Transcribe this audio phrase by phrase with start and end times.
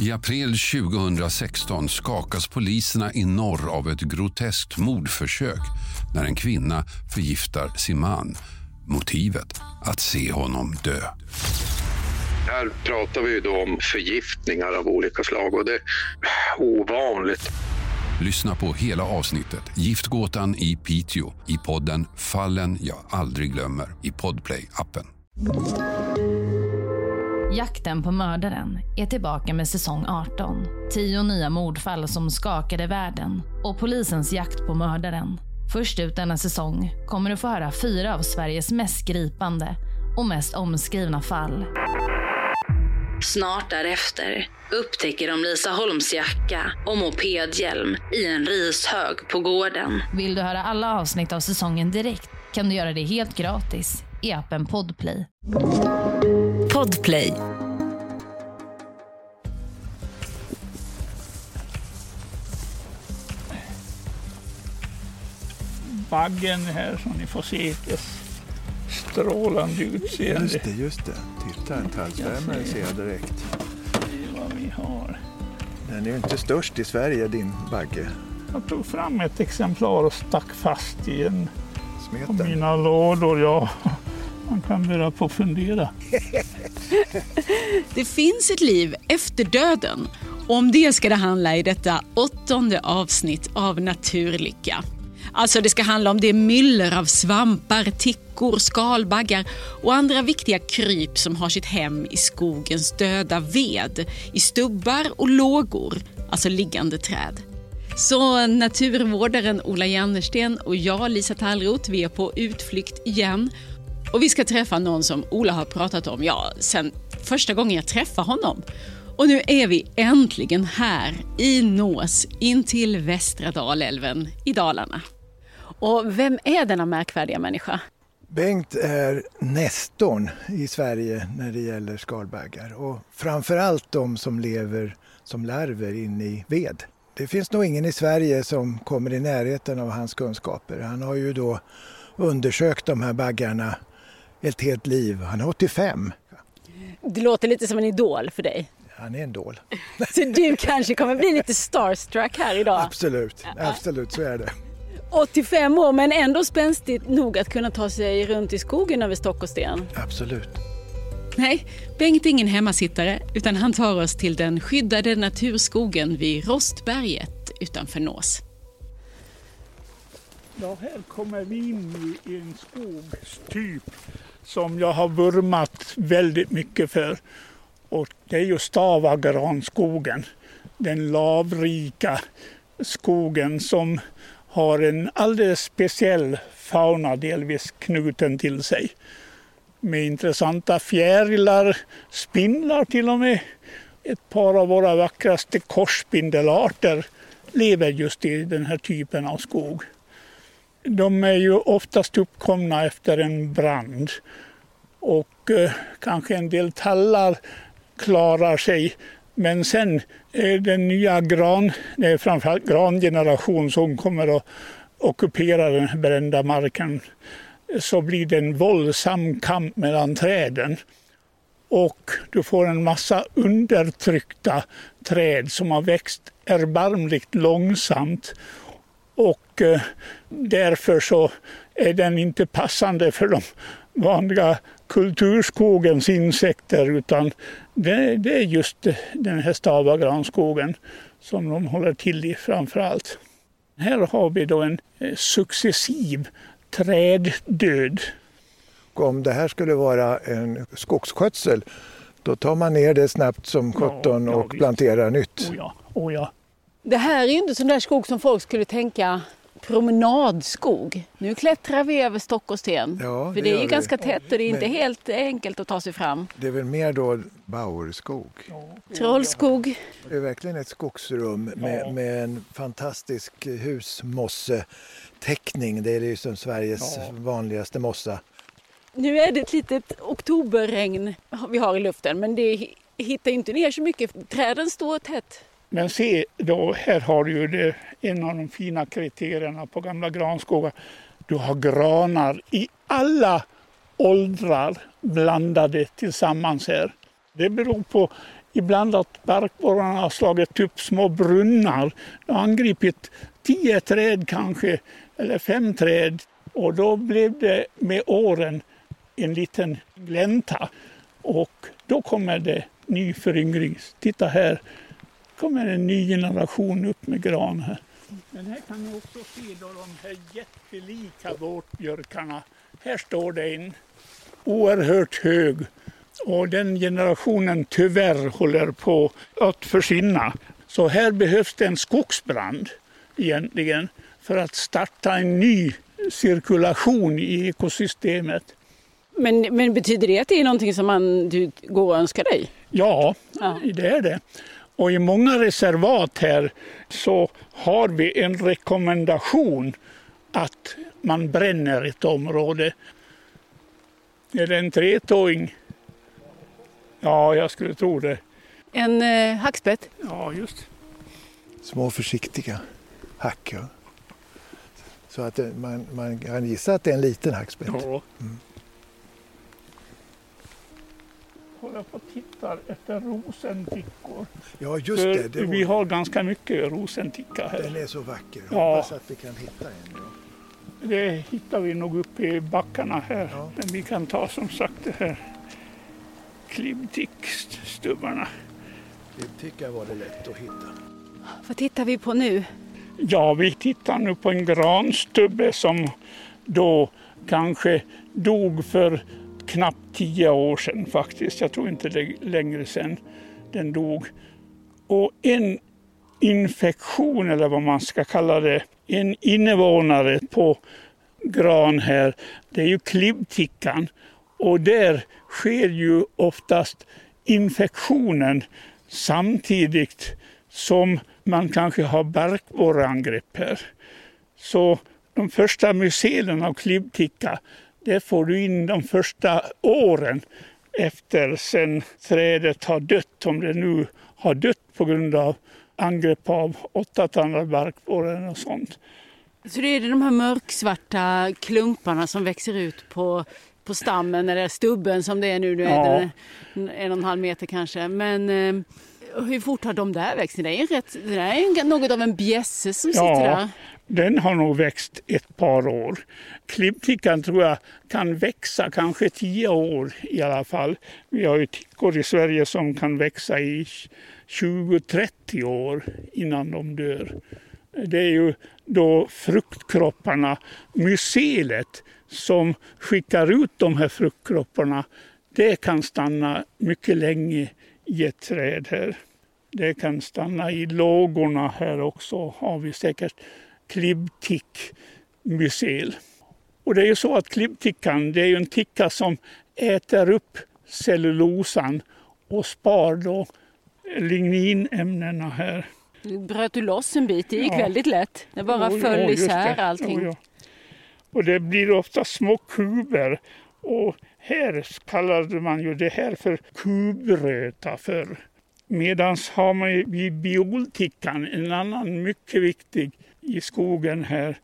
[0.00, 5.60] I april 2016 skakas poliserna i norr av ett groteskt mordförsök
[6.14, 8.36] när en kvinna förgiftar sin man.
[8.86, 9.60] Motivet?
[9.84, 11.00] Att se honom dö.
[12.46, 15.80] Här pratar vi då om förgiftningar av olika slag och det är
[16.58, 17.50] ovanligt.
[18.20, 25.15] Lyssna på hela avsnittet Giftgåtan i Piteå i podden Fallen jag aldrig glömmer i Podplay-appen.
[27.52, 30.66] Jakten på mördaren är tillbaka med säsong 18.
[30.92, 35.40] Tio nya mordfall som skakade världen och polisens jakt på mördaren.
[35.72, 39.76] Först ut denna säsong kommer du få höra fyra av Sveriges mest gripande
[40.16, 41.64] och mest omskrivna fall.
[43.22, 50.02] Snart därefter upptäcker de Lisa Holms jacka och mopedhjälm i en rishög på gården.
[50.14, 54.32] Vill du höra alla avsnitt av säsongen direkt kan du göra det helt gratis i
[54.32, 55.26] appen Podplay.
[56.72, 57.34] Podplay.
[66.10, 68.26] Baggen här som ni får se dess
[68.88, 70.42] strålande utseende.
[70.42, 71.12] Just det, just det.
[71.46, 73.44] Titta, en tallsvärmare ser jag direkt.
[73.92, 75.20] Det är vad vi har.
[75.88, 78.08] Den är ju inte störst i Sverige, din bagge.
[78.52, 81.48] Jag tog fram ett exemplar och stack fast i en
[82.28, 83.40] av mina lådor.
[83.40, 83.68] Ja,
[84.50, 85.88] man kan börja på fundera.
[87.94, 90.08] Det finns ett liv efter döden.
[90.48, 94.84] Om det ska det handla i detta åttonde avsnitt av Naturlycka.
[95.32, 99.44] Alltså det ska handla om det myller av svampar, tickor, skalbaggar
[99.82, 105.28] och andra viktiga kryp som har sitt hem i skogens döda ved, i stubbar och
[105.28, 105.98] lågor,
[106.30, 107.40] alltså liggande träd.
[107.96, 113.50] Så naturvårdaren Ola Jannersten och jag, Lisa Tallroth, vi är på utflykt igen.
[114.12, 116.92] Och vi ska träffa någon som Ola har pratat om, ja, sen
[117.24, 118.62] första gången jag träffade honom.
[119.16, 125.02] Och nu är vi äntligen här i Nås, intill Västra Dalälven i Dalarna.
[125.78, 127.80] Och vem är denna märkvärdiga människa?
[128.28, 135.44] Bengt är nestorn i Sverige när det gäller skalbaggar och framförallt de som lever som
[135.44, 136.82] larver inne i ved.
[137.14, 140.80] Det finns nog ingen i Sverige som kommer i närheten av hans kunskaper.
[140.80, 141.60] Han har ju då
[142.16, 143.76] undersökt de här baggarna
[144.46, 145.16] ett helt liv.
[145.16, 146.12] Han är 85.
[147.00, 148.70] Det låter lite som en idol för dig.
[148.96, 149.60] Han är en dål.
[150.14, 152.80] Så du kanske kommer bli lite starstruck här idag.
[152.80, 154.50] Absolut, absolut så är det.
[155.10, 159.42] 85 år men ändå spänstigt nog att kunna ta sig runt i skogen över stock
[159.42, 159.86] och sten.
[159.94, 160.48] Absolut.
[161.36, 161.66] Nej,
[161.98, 168.00] Bengt är ingen hemmasittare utan han tar oss till den skyddade naturskogen vid Rostberget utanför
[168.00, 168.40] Nås.
[170.56, 173.90] Ja, här kommer vi in i en skogstyp
[174.46, 177.18] som jag har vurmat väldigt mycket för.
[177.88, 180.26] Och det är ju Stavagranskogen.
[180.78, 182.20] Den lavrika
[182.80, 184.00] skogen som
[184.48, 188.90] har en alldeles speciell fauna delvis knuten till sig.
[189.80, 191.76] Med intressanta fjärilar,
[192.10, 193.40] spindlar till och med.
[194.02, 197.06] Ett par av våra vackraste korsspindelarter
[197.52, 199.82] lever just i den här typen av skog.
[200.88, 204.10] De är ju oftast uppkomna efter en brand
[205.00, 205.70] och eh,
[206.00, 207.36] kanske en del tallar
[207.96, 208.94] klarar sig.
[209.34, 210.00] Men sen
[210.32, 214.46] är den nya gran, det är framförallt grangeneration som kommer att
[214.98, 217.00] ockupera den brända marken
[217.78, 220.76] så blir det en våldsam kamp mellan träden.
[221.68, 224.64] Och du får en massa undertryckta
[225.04, 228.34] träd som har växt erbarmligt långsamt.
[229.16, 229.80] Och eh,
[230.28, 231.30] därför så
[231.74, 233.40] är den inte passande för de
[233.94, 237.30] vanliga kulturskogens insekter utan
[237.74, 240.76] det, det är just den här stavagranskogen
[241.20, 243.18] som de håller till i framför allt.
[243.76, 246.28] Här har vi då en eh, successiv
[246.70, 248.00] träddöd.
[248.94, 251.64] Om det här skulle vara en skogsskötsel
[252.22, 254.58] då tar man ner det snabbt som sjutton ja, och visst.
[254.58, 255.50] planterar nytt.
[255.50, 256.32] Oh ja, oh ja.
[256.88, 259.20] Det här är ju inte sån där skog som folk skulle tänka
[259.60, 261.04] promenadskog.
[261.18, 262.98] Nu klättrar vi över stock och sten.
[263.02, 263.66] Ja, för det är ju vi.
[263.66, 266.26] ganska tätt och det är inte Men- helt enkelt att ta sig fram.
[266.36, 268.26] Det är väl mer då Bauerskog.
[268.96, 269.78] Trollskog.
[270.08, 275.82] Det är verkligen ett skogsrum med, med en fantastisk husmossetäckning.
[275.82, 277.02] Det är ju som Sveriges Ja.
[277.10, 278.20] vanligaste mossa.
[278.94, 281.14] Nu är det ett litet oktoberregn
[281.50, 284.28] vi har i luften men det hittar inte ner så mycket.
[284.28, 285.40] Träden står tätt.
[285.68, 290.10] Men se då, här har du ju det, en av de fina kriterierna på gamla
[290.10, 290.72] granskogar.
[291.26, 293.44] Du har granar i alla
[293.96, 296.92] åldrar blandade tillsammans här.
[297.32, 298.10] Det beror på
[298.52, 301.92] ibland att barkborrarna har slagit upp små brunnar.
[302.26, 303.10] De har angripit
[303.42, 304.78] tio träd kanske,
[305.16, 306.22] eller fem träd.
[306.52, 308.62] Och då blev det med åren
[309.16, 310.68] en liten glänta.
[311.22, 313.78] Och då kommer det ny föryngring.
[314.00, 314.60] Titta här
[315.36, 317.78] kommer en ny generation upp med gran här.
[318.30, 322.42] Men här kan ni också se då de här jättelika vårtbjörkarna.
[322.80, 323.72] Här står det en
[324.44, 325.56] oerhört hög
[326.26, 330.32] och den generationen tyvärr håller på att försvinna.
[330.66, 332.68] Så här behövs det en skogsbrand
[333.16, 333.88] egentligen
[334.20, 335.72] för att starta en ny
[336.10, 338.42] cirkulation i ekosystemet.
[339.18, 342.50] Men, men betyder det att det är någonting som man, du går och önskar dig?
[342.70, 344.20] Ja, ja, det är det.
[344.76, 346.52] Och i många reservat här
[346.88, 349.74] så har vi en rekommendation
[350.32, 352.74] att man bränner ett område.
[354.32, 355.56] Är det en tretåing?
[357.00, 358.18] Ja, jag skulle tro det.
[358.72, 359.88] En eh, hackspett?
[360.02, 360.66] Ja, just.
[361.62, 362.60] Små försiktiga
[363.18, 363.52] hack.
[363.52, 363.68] Ja.
[365.08, 367.68] Så att det, man, man kan gissa att det är en liten hackspett.
[367.72, 368.02] Ja.
[368.20, 368.38] Mm.
[371.66, 374.26] Håller på och tittar efter rosentickor.
[374.58, 375.28] Ja, just det.
[375.28, 377.62] det vi har ganska mycket rosenticka här.
[377.62, 378.42] Den är så vacker.
[378.50, 378.74] Ja.
[378.74, 379.74] Hoppas att vi kan hitta en.
[379.92, 380.86] Ja.
[380.88, 383.28] Det hittar vi nog uppe i backarna här.
[383.32, 383.50] Ja.
[383.56, 385.16] Men vi kan ta som sagt det här
[386.48, 388.28] klibbtickstubbarna.
[389.16, 390.66] Klibbtickar var det lätt att hitta.
[391.48, 392.44] Vad tittar vi på nu?
[392.98, 395.88] Ja, vi tittar nu på en granstubbe som
[396.44, 396.90] då
[397.28, 397.82] kanske
[398.12, 399.04] dog för
[399.56, 401.40] knappt tio år sedan faktiskt.
[401.40, 402.96] Jag tror inte det är längre sedan
[403.52, 404.06] den dog.
[404.86, 405.58] Och en
[406.20, 410.58] infektion eller vad man ska kalla det, en invånare på
[411.24, 412.14] gran här,
[412.50, 413.88] det är ju klibbtickan.
[414.38, 416.86] Och där sker ju oftast
[417.24, 418.44] infektionen
[418.88, 420.16] samtidigt
[420.48, 423.60] som man kanske har barkborreangrepp här.
[424.38, 424.78] Så
[425.14, 427.38] de första mycelen av klibbticka
[427.86, 430.20] det får du in de första åren
[430.78, 433.86] efter sen trädet har dött, om det nu
[434.16, 435.36] har dött på grund av
[435.76, 438.78] angrepp av åttatandad barkborre och sånt.
[439.44, 443.24] Så det är de här mörksvarta klumparna som växer ut på,
[443.64, 445.68] på stammen eller stubben som det är nu, ja.
[445.68, 446.10] är
[446.54, 447.88] det en och en halv meter kanske.
[447.88, 448.62] Men eh,
[449.24, 450.36] hur fort har de där växt?
[450.36, 453.48] Det är, en rätt, det är något av en bjässe som ja, sitter där.
[453.86, 455.98] Den har nog växt ett par år.
[456.46, 457.58] Klipptickan tror jag
[457.88, 460.76] kan växa kanske tio år i alla fall.
[461.10, 463.66] Vi har ju tickor i Sverige som kan växa i
[464.28, 467.20] 20-30 år innan de dör.
[467.86, 468.34] Det är ju
[468.64, 470.38] då fruktkropparna,
[470.74, 474.84] mycelet, som skickar ut de här fruktkropparna.
[475.34, 477.50] Det kan stanna mycket länge
[477.86, 478.96] i ett träd här.
[479.50, 483.14] Det kan stanna i lågorna här också, har vi säkert
[483.66, 485.96] klibbtickmycel.
[486.64, 489.16] Och det är ju så att klibbtickan, det är ju en ticka som
[489.54, 491.82] äter upp cellulosan
[492.28, 493.26] och spar då
[493.98, 495.66] ligninämnena här.
[496.02, 497.30] Bröt du loss en bit?
[497.30, 497.56] Det gick ja.
[497.56, 498.26] väldigt lätt.
[498.34, 499.98] Det bara oh, föll oh, isär allting.
[499.98, 500.16] Oh, ja.
[501.10, 503.20] Och det blir ofta små kuber.
[503.60, 508.16] Och här kallade man ju det här för kubröta förr.
[508.66, 514.38] Medan har man vid bioltickan en annan mycket viktig i skogen här.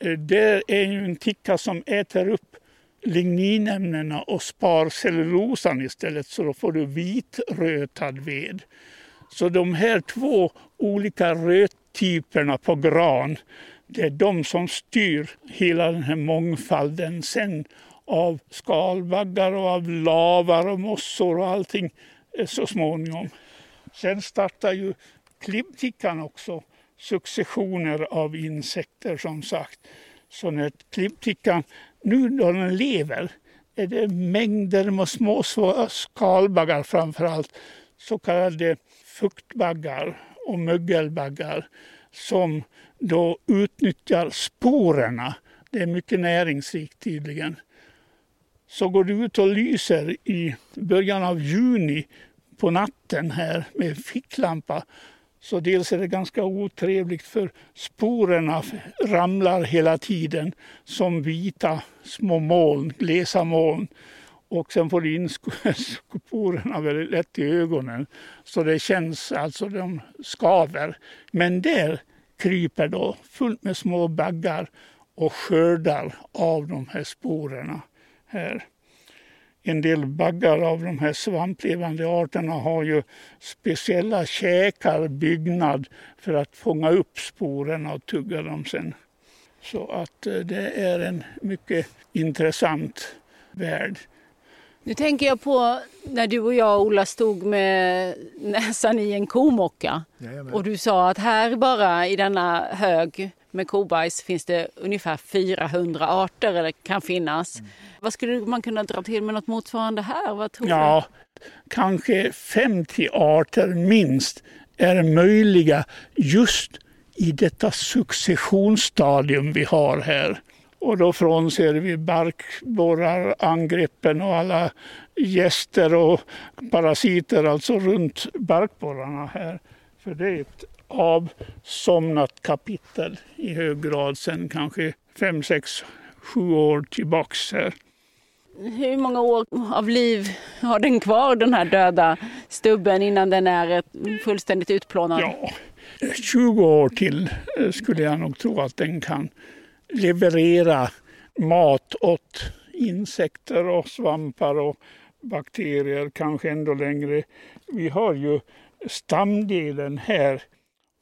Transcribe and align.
Eh, 0.00 0.12
det 0.12 0.62
är 0.68 0.84
ju 0.84 1.04
en 1.04 1.16
ticka 1.16 1.58
som 1.58 1.82
äter 1.86 2.28
upp 2.28 2.56
ligninämnena 3.02 4.22
och 4.22 4.42
spar 4.42 4.88
cellulosan 4.88 5.80
istället 5.80 6.26
så 6.26 6.42
då 6.42 6.54
får 6.54 6.72
du 6.72 6.86
vitrötad 6.86 8.18
ved. 8.18 8.62
Så 9.30 9.48
de 9.48 9.74
här 9.74 10.00
två 10.00 10.50
olika 10.76 11.34
röttyperna 11.34 12.58
på 12.58 12.74
gran, 12.74 13.36
det 13.86 14.02
är 14.02 14.10
de 14.10 14.44
som 14.44 14.68
styr 14.68 15.30
hela 15.48 15.92
den 15.92 16.02
här 16.02 16.16
mångfalden 16.16 17.22
sen 17.22 17.64
av 18.08 18.38
skalbaggar 18.50 19.52
och 19.52 19.66
av 19.66 19.88
lavar 19.88 20.66
och 20.68 20.80
mossor 20.80 21.38
och 21.38 21.46
allting 21.46 21.90
eh, 22.38 22.46
så 22.46 22.66
småningom. 22.66 23.28
Sen 23.94 24.22
startar 24.22 24.72
ju 24.72 24.94
klibbtickan 25.40 26.20
också 26.20 26.62
successioner 26.98 28.02
av 28.02 28.36
insekter 28.36 29.16
som 29.16 29.42
sagt. 29.42 29.80
Så 30.28 30.50
när 30.50 30.72
klibbtickan, 30.90 31.62
nu 32.02 32.28
då 32.28 32.52
den 32.52 32.76
lever, 32.76 33.30
är 33.76 33.86
det 33.86 34.08
mängder 34.08 34.90
med 34.90 35.08
små, 35.08 35.42
små 35.42 35.86
skalbaggar 35.88 36.82
framför 36.82 37.24
allt, 37.24 37.58
så 37.96 38.18
kallade 38.18 38.76
fuktbaggar 39.04 40.20
och 40.46 40.58
mögelbaggar 40.58 41.68
som 42.12 42.62
då 42.98 43.38
utnyttjar 43.46 44.30
sporerna. 44.30 45.34
Det 45.70 45.78
är 45.78 45.86
mycket 45.86 46.20
näringsrikt 46.20 46.98
tydligen. 46.98 47.56
Så 48.68 48.88
går 48.88 49.04
du 49.04 49.24
ut 49.24 49.38
och 49.38 49.48
lyser 49.48 50.16
i 50.24 50.54
början 50.74 51.22
av 51.22 51.40
juni 51.40 52.06
på 52.56 52.70
natten 52.70 53.30
här 53.30 53.64
med 53.74 53.98
ficklampa 53.98 54.84
så 55.40 55.60
dels 55.60 55.92
är 55.92 55.98
det 55.98 56.08
ganska 56.08 56.44
otrevligt 56.44 57.22
för 57.22 57.50
sporerna 57.74 58.62
ramlar 59.04 59.62
hela 59.62 59.98
tiden 59.98 60.52
som 60.84 61.22
vita 61.22 61.82
små 62.02 62.38
moln, 62.38 62.92
glesa 62.98 63.44
moln. 63.44 63.88
Och 64.48 64.72
sen 64.72 64.90
får 64.90 65.00
du 65.00 65.14
in 65.14 65.28
sporerna 65.28 66.80
väldigt 66.80 67.10
lätt 67.10 67.38
i 67.38 67.42
ögonen. 67.44 68.06
Så 68.44 68.62
det 68.62 68.78
känns 68.78 69.32
alltså, 69.32 69.68
de 69.68 70.00
skaver. 70.22 70.98
Men 71.32 71.62
där 71.62 72.00
kryper 72.36 72.88
då 72.88 73.16
fullt 73.22 73.62
med 73.62 73.76
små 73.76 74.08
baggar 74.08 74.70
och 75.14 75.32
skördar 75.32 76.14
av 76.32 76.66
de 76.66 76.88
här 76.88 77.04
sporerna 77.04 77.80
här. 78.28 78.64
en 79.62 79.80
del 79.80 80.06
baggar 80.06 80.58
av 80.58 80.82
de 80.82 80.98
här 80.98 81.12
svamplevande 81.12 82.06
arterna 82.06 82.52
har 82.52 82.82
ju 82.82 83.02
speciella 83.40 84.26
käkar, 84.26 85.08
byggnad, 85.08 85.88
för 86.18 86.34
att 86.34 86.56
fånga 86.56 86.90
upp 86.90 87.18
sporerna 87.18 87.92
och 87.92 88.06
tugga 88.06 88.42
dem 88.42 88.64
sen. 88.64 88.94
Så 89.62 89.90
att 89.90 90.26
eh, 90.26 90.34
det 90.34 90.70
är 90.70 91.00
en 91.00 91.24
mycket 91.42 91.86
intressant 92.12 93.16
värld. 93.52 93.98
Nu 94.82 94.94
tänker 94.94 95.26
jag 95.26 95.40
på 95.40 95.80
när 96.02 96.26
du 96.26 96.40
och 96.40 96.54
jag, 96.54 96.80
Ola, 96.80 97.06
stod 97.06 97.42
med 97.42 98.14
näsan 98.40 98.98
i 98.98 99.12
en 99.12 99.26
komocka. 99.26 100.04
Jajamän. 100.18 100.54
Och 100.54 100.62
du 100.62 100.76
sa 100.76 101.10
att 101.10 101.18
här 101.18 101.56
bara 101.56 102.06
i 102.06 102.16
denna 102.16 102.66
hög 102.70 103.30
med 103.50 103.68
kobajs 103.68 104.22
finns 104.22 104.44
det 104.44 104.68
ungefär 104.74 105.16
400 105.16 106.08
arter, 106.08 106.54
eller 106.54 106.72
kan 106.72 107.00
finnas. 107.00 107.58
Mm. 107.58 107.70
Vad 108.00 108.12
skulle 108.12 108.40
man 108.40 108.62
kunna 108.62 108.82
dra 108.82 109.02
till 109.02 109.22
med 109.22 109.34
något 109.34 109.46
motsvarande 109.46 110.02
här? 110.02 110.34
Vad 110.34 110.52
tror 110.52 110.68
Ja, 110.68 111.04
kanske 111.70 112.32
50 112.32 113.08
arter 113.12 113.68
minst 113.68 114.42
är 114.76 115.02
möjliga 115.02 115.84
just 116.16 116.72
i 117.14 117.32
detta 117.32 117.70
successionsstadium 117.70 119.52
vi 119.52 119.64
har 119.64 120.00
här. 120.00 120.40
Och 120.78 120.98
då 120.98 121.12
frånser 121.12 121.74
vi 121.74 121.96
barkborrarangreppen 121.96 124.22
och 124.22 124.36
alla 124.36 124.70
gäster 125.16 125.94
och 125.94 126.20
parasiter 126.70 127.44
alltså 127.44 127.78
runt 127.78 128.26
barkborrarna 128.34 129.26
här. 129.26 129.60
För 129.98 130.14
det 130.14 130.28
är 130.28 130.40
ett 130.40 130.64
avsomnat 130.88 132.42
kapitel 132.42 133.18
i 133.36 133.54
hög 133.54 133.82
grad 133.82 134.18
sedan 134.18 134.48
kanske 134.48 134.94
5, 135.20 135.42
6, 135.42 135.84
7 136.16 136.40
år 136.40 136.82
tillbaks 136.90 137.52
här. 137.52 137.74
Hur 138.58 138.96
många 138.96 139.20
år 139.20 139.46
av 139.74 139.88
liv 139.88 140.26
har 140.60 140.78
den 140.78 141.00
kvar, 141.00 141.36
den 141.36 141.54
här 141.54 141.64
döda 141.64 142.16
stubben, 142.48 143.02
innan 143.02 143.30
den 143.30 143.46
är 143.46 143.82
fullständigt 144.24 144.70
utplånad? 144.70 145.20
Ja, 145.20 145.50
20 146.14 146.64
år 146.64 146.88
till 146.88 147.30
eh, 147.58 147.70
skulle 147.70 148.02
jag 148.02 148.20
nog 148.20 148.38
tro 148.38 148.60
att 148.60 148.76
den 148.76 149.00
kan 149.00 149.28
leverera 149.88 150.90
mat 151.38 151.94
åt 152.00 152.52
insekter 152.72 153.64
och 153.64 153.88
svampar 153.88 154.58
och 154.58 154.76
bakterier, 155.20 156.10
kanske 156.14 156.50
ändå 156.50 156.74
längre. 156.74 157.22
Vi 157.72 157.88
har 157.88 158.14
ju 158.14 158.40
stamdelen 158.86 159.98
här 159.98 160.42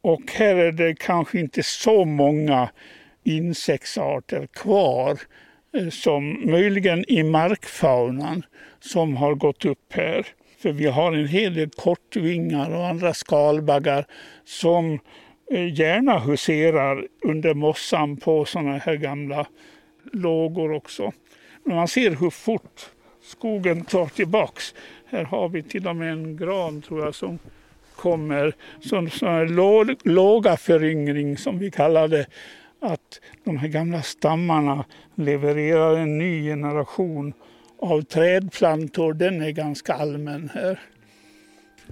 och 0.07 0.33
här 0.33 0.57
är 0.57 0.73
det 0.73 0.95
kanske 0.95 1.41
inte 1.41 1.63
så 1.63 2.05
många 2.05 2.69
insektsarter 3.25 4.47
kvar 4.47 5.19
eh, 5.77 5.89
som 5.89 6.51
möjligen 6.51 7.11
i 7.11 7.23
markfaunan 7.23 8.45
som 8.81 9.17
har 9.17 9.35
gått 9.35 9.65
upp 9.65 9.93
här. 9.93 10.27
För 10.59 10.73
vi 10.73 10.87
har 10.87 11.13
en 11.13 11.29
hel 11.29 11.55
del 11.55 11.71
kortvingar 11.71 12.71
och 12.71 12.87
andra 12.87 13.15
skalbaggar 13.15 14.07
som 14.45 14.99
eh, 15.51 15.79
gärna 15.81 16.19
huserar 16.19 17.07
under 17.25 17.55
mossan 17.55 18.17
på 18.17 18.45
sådana 18.45 18.79
här 18.79 18.97
gamla 18.97 19.47
lågor 20.13 20.73
också. 20.73 21.13
Men 21.65 21.77
man 21.77 21.89
ser 21.89 22.11
hur 22.11 22.31
fort 22.31 22.91
skogen 23.23 23.85
tar 23.85 24.07
tillbaks. 24.07 24.75
Här 25.07 25.25
har 25.25 25.49
vi 25.49 25.63
till 25.63 25.89
och 25.89 25.97
med 25.97 26.13
en 26.13 26.37
gran 26.37 26.83
tror 26.83 27.05
jag 27.05 27.15
som 27.15 27.39
kommer 27.97 28.55
som 28.81 29.11
sån 29.11 29.29
här 29.29 29.47
lå- 29.47 29.97
låga 30.05 30.57
föryngring 30.57 31.37
som 31.37 31.59
vi 31.59 31.71
kallar 31.71 32.09
det. 32.09 32.27
Att 32.81 33.21
de 33.45 33.57
här 33.57 33.69
gamla 33.69 34.03
stammarna 34.03 34.85
levererar 35.15 35.97
en 35.97 36.19
ny 36.19 36.43
generation 36.45 37.33
av 37.79 38.03
trädplantor. 38.03 39.13
Den 39.15 39.43
är 39.43 39.51
ganska 39.51 39.95
allmän 39.95 40.51
här. 40.55 40.81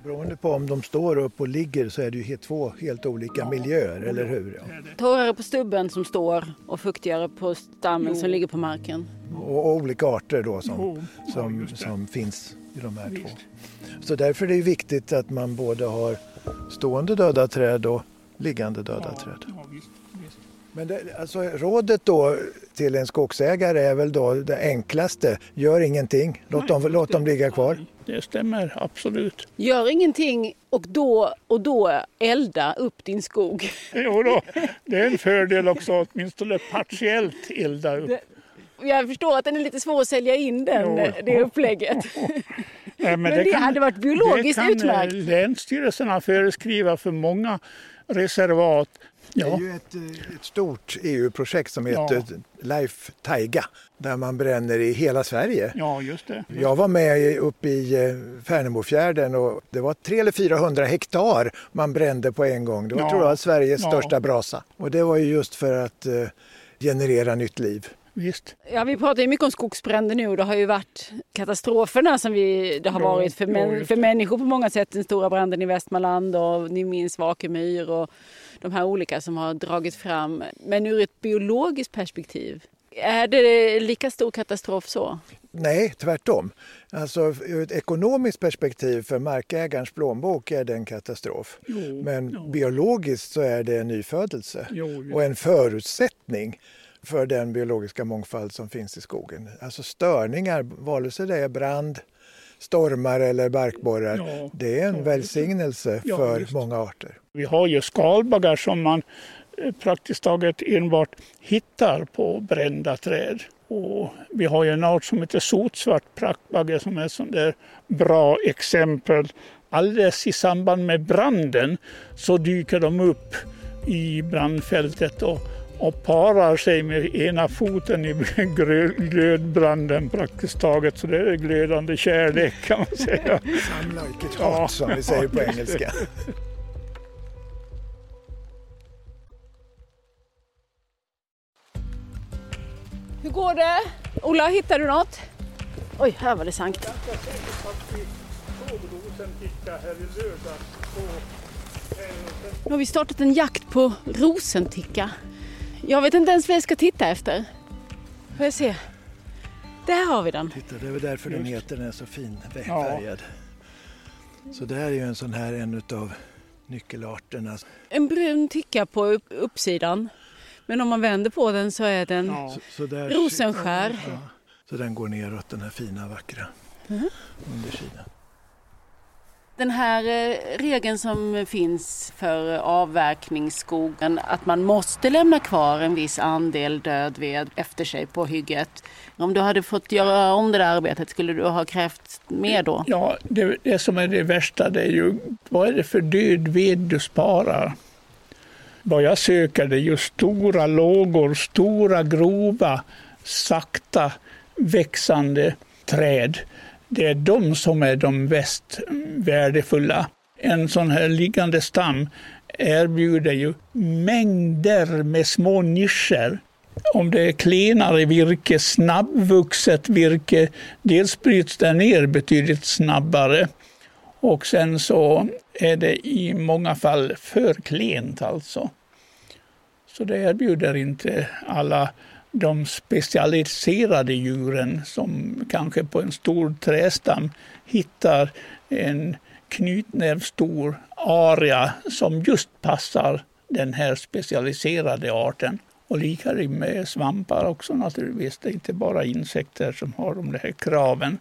Beroende 0.05 0.37
på 0.37 0.51
om 0.51 0.67
de 0.67 0.83
står 0.83 1.19
upp 1.19 1.41
och 1.41 1.49
ligger 1.49 1.89
så 1.89 2.03
är 2.03 2.11
det 2.11 2.19
ju 2.19 2.25
helt, 2.25 2.43
två 2.43 2.73
helt 2.81 3.07
olika 3.07 3.49
miljöer, 3.51 4.01
eller 4.03 4.25
hur? 4.27 4.55
Ja. 4.61 4.77
Torrare 4.97 5.35
på 5.35 5.43
stubben 5.43 5.91
som 5.91 6.05
står 6.05 6.45
och 6.67 6.81
fuktigare 6.81 7.29
på 7.29 7.55
stammen 7.55 8.17
som 8.17 8.31
ligger 8.31 8.47
på 8.47 8.57
marken. 8.57 9.07
Och, 9.37 9.59
och 9.59 9.75
olika 9.77 10.07
arter 10.07 10.43
då 10.43 10.61
som, 10.61 10.75
Jo, 10.79 11.03
ja, 11.27 11.33
som, 11.33 11.67
det. 11.71 11.77
som 11.77 12.07
finns 12.07 12.57
i 12.75 12.81
de 12.81 12.99
här 12.99 13.09
två. 13.09 13.29
Visst. 13.29 14.09
Så 14.09 14.17
därför 14.17 14.47
är 14.47 14.49
det 14.49 14.63
viktigt 14.63 15.13
att 15.13 15.31
man 15.31 15.57
både 15.57 15.85
har 15.85 16.17
stående 16.71 17.15
döda 17.15 17.49
träd 17.49 17.87
och 17.87 18.03
liggande 18.37 18.83
döda 18.83 19.15
träd. 19.15 19.45
Ja, 19.47 19.65
visst, 19.73 19.89
visst. 20.25 20.39
Men 20.73 20.87
det, 20.87 21.01
alltså, 21.19 21.43
rådet 21.43 22.05
då 22.05 22.37
till 22.75 22.95
en 22.95 23.07
skogsägare 23.07 23.81
är 23.81 23.95
väl 23.95 24.13
då 24.13 24.35
det 24.35 24.59
enklaste. 24.59 25.39
Gör 25.55 25.81
ingenting, 25.81 26.45
låt, 26.49 26.69
dem, 26.69 26.83
låt 26.83 27.13
dem 27.13 27.27
ligga 27.27 27.51
kvar. 27.51 27.87
Det 28.07 28.25
stämmer 28.25 28.73
absolut. 28.77 29.49
Gör 29.57 29.91
ingenting 29.91 30.55
och 30.71 30.83
då, 30.89 31.35
och 31.47 31.61
då 31.61 32.01
elda 32.19 32.73
upp 32.73 33.05
din 33.05 33.23
skog. 33.23 33.71
Jo 33.95 34.23
då, 34.23 34.41
det 34.85 34.97
är 34.97 35.07
en 35.07 35.19
fördel 35.19 35.69
också, 35.69 36.07
åtminstone 36.07 36.59
partiellt 36.73 37.51
elda 37.51 37.97
upp. 37.97 38.11
Jag 38.83 39.09
förstår 39.09 39.39
att 39.39 39.45
den 39.45 39.57
är 39.57 39.61
lite 39.61 39.81
svår 39.81 40.01
att 40.01 40.09
sälja 40.09 40.35
in 40.37 40.65
den, 40.65 40.97
Jo. 40.97 41.13
det 41.25 41.41
upplägget. 41.41 41.97
Nej, 42.97 43.17
Men 43.17 43.45
det 43.45 43.53
hade 43.57 43.81
varit 43.81 43.97
biologiskt 43.97 44.59
det 44.59 44.63
kan, 44.63 44.73
utmärkt. 44.73 45.13
eh, 45.15 45.19
Länsstyrelserna 45.19 46.21
föreskriva 46.21 46.97
för 46.97 47.11
många 47.11 47.59
reservat. 48.07 48.89
Det 49.35 49.41
är 49.43 49.47
Ja, 49.47 49.59
ju 49.61 49.71
ett, 49.77 49.95
eh, 49.95 50.35
ett 50.37 50.45
stort 50.45 50.97
EU-projekt 51.03 51.73
som 51.73 51.87
Ja. 51.87 52.03
heter 52.03 52.25
Life 52.63 53.13
Taiga 53.23 53.65
där 53.99 54.17
man 54.17 54.39
bränner 54.39 54.79
i 54.79 54.93
hela 54.93 55.25
Sverige. 55.25 55.73
ja, 55.75 56.03
just 56.03 56.27
det. 56.27 56.45
Jag 56.61 56.77
var 56.77 56.89
med 56.89 57.39
uppe 57.39 57.69
i 57.69 57.95
eh, 57.95 58.43
Färnebofjärden 58.45 59.35
och 59.35 59.61
det 59.71 59.81
var 59.81 59.95
300 59.95 60.21
eller 60.21 60.33
400 60.33 60.85
hektar 60.85 61.51
man 61.73 61.93
brände 61.93 62.33
på 62.33 62.45
en 62.45 62.65
gång. 62.65 62.89
Det 62.89 62.95
var 62.95 63.03
Ja. 63.03 63.11
tror 63.11 63.23
jag 63.25 63.39
Sveriges 63.39 63.83
Ja. 63.83 63.91
största 63.91 64.21
brasa. 64.21 64.65
Och 64.77 64.91
det 64.91 65.03
var 65.03 65.17
ju 65.17 65.25
just 65.25 65.55
för 65.55 65.73
att 65.85 66.07
generera 66.81 67.35
nytt 67.35 67.59
liv. 67.59 67.87
Visst. 68.15 68.57
Ja, 68.73 68.85
vi 68.85 68.97
pratar 68.97 69.23
ju 69.23 69.29
mycket 69.29 69.45
om 69.45 69.51
skogsbränder 69.51 70.15
nu 70.15 70.29
och 70.29 70.37
det 70.37 70.43
har 70.43 70.55
ju 70.55 70.67
varit 70.67 71.13
katastroferna 71.33 72.19
som 72.19 72.33
vi, 72.33 72.79
det 72.79 72.91
har 72.91 73.01
Ja, 73.01 73.09
varit 73.15 73.35
för, 73.35 73.47
män, 73.47 73.87
för 73.87 73.97
människor 73.97 74.39
på 74.39 74.45
många 74.45 74.71
sätt. 74.71 74.91
Den 74.91 75.05
stora 75.05 75.31
branden 75.31 75.63
i 75.63 75.67
Västmanland 75.67 76.37
och 76.37 76.71
ni 76.71 76.85
minns 76.85 77.19
Vakemyr 77.19 77.91
och 77.91 78.11
de 78.61 78.73
här 78.73 78.85
olika 78.85 79.21
som 79.21 79.37
har 79.37 79.55
dragit 79.55 79.95
fram. 79.95 80.45
Men 80.61 80.87
ur 80.87 81.01
ett 81.01 81.21
biologiskt 81.21 81.93
perspektiv, 81.93 82.65
är 82.97 83.27
det 83.27 83.81
lika 83.81 84.11
stor 84.11 84.31
katastrof 84.31 84.89
så? 84.89 85.19
Nej, 85.51 85.95
tvärtom. 85.99 86.51
Alltså 86.93 87.21
ur 87.47 87.63
ett 87.63 87.73
ekonomiskt 87.73 88.41
perspektiv 88.41 89.03
för 89.03 89.19
markägarens 89.19 89.91
plånbok 89.93 90.51
är 90.51 90.65
det 90.65 90.75
en 90.75 90.85
katastrof. 90.85 91.59
Jo, 91.67 92.03
Men 92.05 92.31
jo. 92.31 92.49
biologiskt 92.51 93.33
så 93.33 93.41
är 93.41 93.63
det 93.63 93.79
en 93.79 93.89
nyfödelse 93.89 94.67
Jo, 94.71 95.15
och 95.15 95.25
en 95.25 95.37
förutsättning 95.37 96.61
för 97.05 97.27
den 97.27 97.53
biologiska 97.53 98.05
mångfald 98.05 98.53
som 98.53 98.69
finns 98.69 98.97
i 98.97 99.01
skogen. 99.01 99.49
Alltså 99.61 99.83
störningar, 99.83 100.63
vare 100.63 101.11
sig 101.11 101.27
det 101.27 101.37
är 101.39 101.49
brand, 101.49 101.99
stormar 102.59 103.21
eller 103.21 103.49
barkborrar, 103.49 104.17
Ja, 104.17 104.51
det 104.53 104.81
är 104.81 104.89
en 104.89 104.97
ja, 104.97 105.03
välsignelse 105.03 106.01
Ja, 106.05 106.17
för 106.17 106.41
just. 106.41 106.53
många 106.53 106.77
arter. 106.77 107.19
Vi 107.33 107.45
har 107.45 107.67
ju 107.67 107.81
skalbaggar 107.81 108.57
som 108.57 108.83
man 108.83 109.03
eh, 109.59 109.73
praktiskt 109.73 110.23
taget 110.23 110.63
enbart 110.67 111.17
hittar 111.41 112.05
på 112.05 112.41
brända 112.41 112.97
träd. 112.97 113.43
Och 113.69 114.11
vi 114.31 114.45
har 114.45 114.65
ju 114.65 114.71
en 114.71 114.85
art 114.85 115.05
som 115.05 115.19
heter 115.21 115.41
sotsvart 115.41 116.03
prackbagge 116.15 116.81
som 116.81 116.99
är 116.99 117.07
ett 117.07 117.13
sånt 117.13 117.33
där 117.33 117.55
bra 117.89 118.37
exempel. 118.47 119.33
Alldeles 119.71 120.27
i 120.27 120.33
samband 120.33 120.87
med 120.87 121.01
branden 121.05 121.79
så 122.17 122.37
dyker 122.37 122.81
de 122.81 123.01
upp 123.01 123.35
i 123.87 124.23
brandfältet 124.23 125.23
och, 125.23 125.39
och 125.79 126.03
parar 126.03 126.57
sig 126.57 126.83
med 126.83 127.15
ena 127.15 127.49
foten 127.49 128.05
i 128.05 128.13
glödbranden 128.99 130.09
praktiskt 130.11 130.61
taget. 130.61 130.99
Så 130.99 131.07
det 131.07 131.19
är 131.19 131.37
glödande 131.37 131.97
kärlek 131.97 132.55
kan 132.67 132.79
man 132.79 132.99
säga. 132.99 133.41
Some 133.41 133.93
like 133.93 134.27
it 134.27 134.37
Ja. 134.41 134.61
hot 134.61 134.71
som 134.71 134.91
vi 134.97 135.03
säger 135.03 135.29
på 135.29 135.41
engelska. 135.43 135.93
Hur 143.23 143.31
går 143.31 143.55
det? 143.55 143.81
Ola, 144.23 144.47
hittar 144.49 144.79
du 144.79 144.87
något? 144.87 145.21
Oj, 145.99 146.17
här 146.19 146.37
var 146.37 146.45
det 146.45 146.53
sankt. 146.53 146.89
Nu 152.65 152.71
har 152.71 152.79
vi 152.79 152.87
startat 152.87 153.21
en 153.21 153.33
jakt 153.35 153.71
på 153.71 153.93
rosenticka. 154.05 155.11
Jag 155.87 156.03
vet 156.03 156.15
inte 156.15 156.31
ens 156.31 156.49
vad 156.49 156.55
jag 156.57 156.63
ska 156.63 156.77
titta 156.77 157.09
efter. 157.09 157.45
Får 158.37 158.45
jag 158.47 158.53
se? 158.55 158.77
Där 159.87 160.07
har 160.13 160.23
vi 160.23 160.31
den. 160.31 160.51
Titta, 160.51 160.75
det 160.79 160.87
är 160.87 160.91
väl 160.91 161.01
därför 161.01 161.31
den 161.31 161.47
Just. 161.47 161.65
heter 161.65 161.77
den 161.77 161.87
är 161.87 161.93
så 161.93 162.07
fin 162.07 162.39
Ja. 162.67 162.85
färgad. 162.85 163.23
Så 164.53 164.65
det 164.65 164.75
här 164.75 164.85
är 164.85 164.91
ju 164.91 165.01
en 165.01 165.15
sån 165.15 165.35
här 165.35 165.53
en 165.53 165.75
utav 165.75 166.13
nyckelarterna. 166.67 167.59
En 167.89 168.09
brun 168.09 168.49
ticka 168.49 168.87
på 168.87 169.05
upp, 169.07 169.25
uppsidan. 169.29 170.09
Men 170.67 170.81
om 170.81 170.89
man 170.89 171.01
vänder 171.01 171.31
på 171.31 171.53
den 171.53 171.73
så 171.73 171.85
är 171.85 172.07
den 172.07 172.27
Ja. 172.27 172.51
Så, 172.55 172.61
så 172.77 172.87
där, 172.87 173.11
rosenskär. 173.11 173.97
Ja, 174.09 174.19
så 174.71 174.77
den 174.77 174.95
går 174.95 175.09
neråt 175.09 175.49
den 175.49 175.61
här 175.61 175.71
fina 175.71 176.09
vackra. 176.09 176.47
undersidan. 177.55 178.05
Den 179.57 179.71
här 179.71 180.05
eh, 180.05 180.37
regeln 180.59 180.99
som 180.99 181.47
finns 181.49 182.13
för 182.17 182.59
avverkningsskogen, 182.59 184.21
att 184.25 184.47
man 184.47 184.65
måste 184.65 185.11
lämna 185.11 185.41
kvar 185.41 185.81
en 185.81 185.95
viss 185.95 186.19
andel 186.19 186.81
död 186.81 187.19
ved 187.19 187.51
efter 187.57 187.85
sig 187.85 188.07
på 188.07 188.27
hygget. 188.27 188.85
Om 189.17 189.35
du 189.35 189.41
hade 189.41 189.63
fått 189.63 189.93
göra 189.93 190.33
om 190.33 190.53
det 190.53 190.59
där 190.59 190.77
arbetet, 190.77 191.11
skulle 191.11 191.33
du 191.33 191.45
ha 191.45 191.65
krävt 191.65 192.21
mer 192.29 192.63
då? 192.63 192.85
Ja, 192.87 193.17
det, 193.23 193.57
det 193.63 193.79
som 193.79 193.99
är 193.99 194.09
det 194.09 194.23
värsta 194.23 194.71
det 194.71 194.83
är 194.83 194.91
ju 194.91 195.15
vad 195.49 195.69
är 195.69 195.73
det 195.73 195.85
för 195.85 196.01
död 196.01 196.49
ved 196.49 196.79
du 196.79 197.01
sparar? 197.01 197.73
Vad 198.83 199.03
jag 199.03 199.19
söker 199.19 199.67
det 199.67 199.77
är 199.77 199.81
ju 199.81 199.97
stora 199.97 200.67
lågor, 200.67 201.35
stora 201.35 202.03
grova, 202.03 202.85
sakta 203.25 204.13
växande 204.57 205.55
träd. 205.85 206.39
Det 206.97 207.07
är 207.07 207.15
de 207.15 207.55
som 207.55 207.83
är 207.83 207.97
de 207.97 208.25
mest 208.25 208.81
värdefulla. 209.17 210.11
En 210.39 210.69
sån 210.69 210.91
här 210.91 211.09
liggande 211.09 211.61
stam 211.61 212.09
erbjuder 212.59 213.33
ju 213.33 213.55
mängder 214.05 215.03
med 215.03 215.27
små 215.27 215.63
nischer. 215.63 216.39
Om 216.95 217.11
det 217.11 217.29
är 217.29 217.33
klenare 217.33 218.05
virke, 218.05 218.59
snabbvuxet 218.59 219.89
virke, 219.89 220.49
dels 220.83 221.23
bryts 221.23 221.57
det 221.57 221.73
ner 221.73 222.07
betydligt 222.07 222.65
snabbare 222.65 223.49
och 224.21 224.47
sen 224.47 224.79
så 224.79 225.29
är 225.53 225.77
det 225.77 226.07
i 226.07 226.35
många 226.35 226.75
fall 226.75 227.13
för 227.17 227.55
klent 227.55 228.23
alltså. 228.23 228.71
Så 229.97 230.05
det 230.05 230.17
erbjuder 230.17 230.77
inte 230.77 231.27
alla 231.47 231.91
de 232.37 232.67
specialiserade 232.67 234.15
djuren 234.15 234.81
som 234.85 235.41
kanske 235.51 235.85
på 235.85 236.03
en 236.03 236.13
stor 236.13 236.55
trästam 236.61 237.31
hittar 237.65 238.31
en 238.69 239.17
knytnävstor 239.49 240.81
aria 240.97 241.73
som 241.91 242.21
just 242.21 242.49
passar 242.63 243.25
den 243.49 243.75
här 243.75 243.95
specialiserade 243.95 245.13
arten. 245.13 245.59
Och 245.89 245.99
lika 245.99 246.33
med 246.33 246.89
svampar 246.89 247.45
också 247.45 247.75
naturligtvis. 247.75 248.39
Det 248.39 248.49
är 248.49 248.53
inte 248.53 248.73
bara 248.73 249.05
insekter 249.05 249.73
som 249.73 249.93
har 249.97 250.15
de 250.15 250.35
här 250.43 250.53
kraven. 250.53 251.19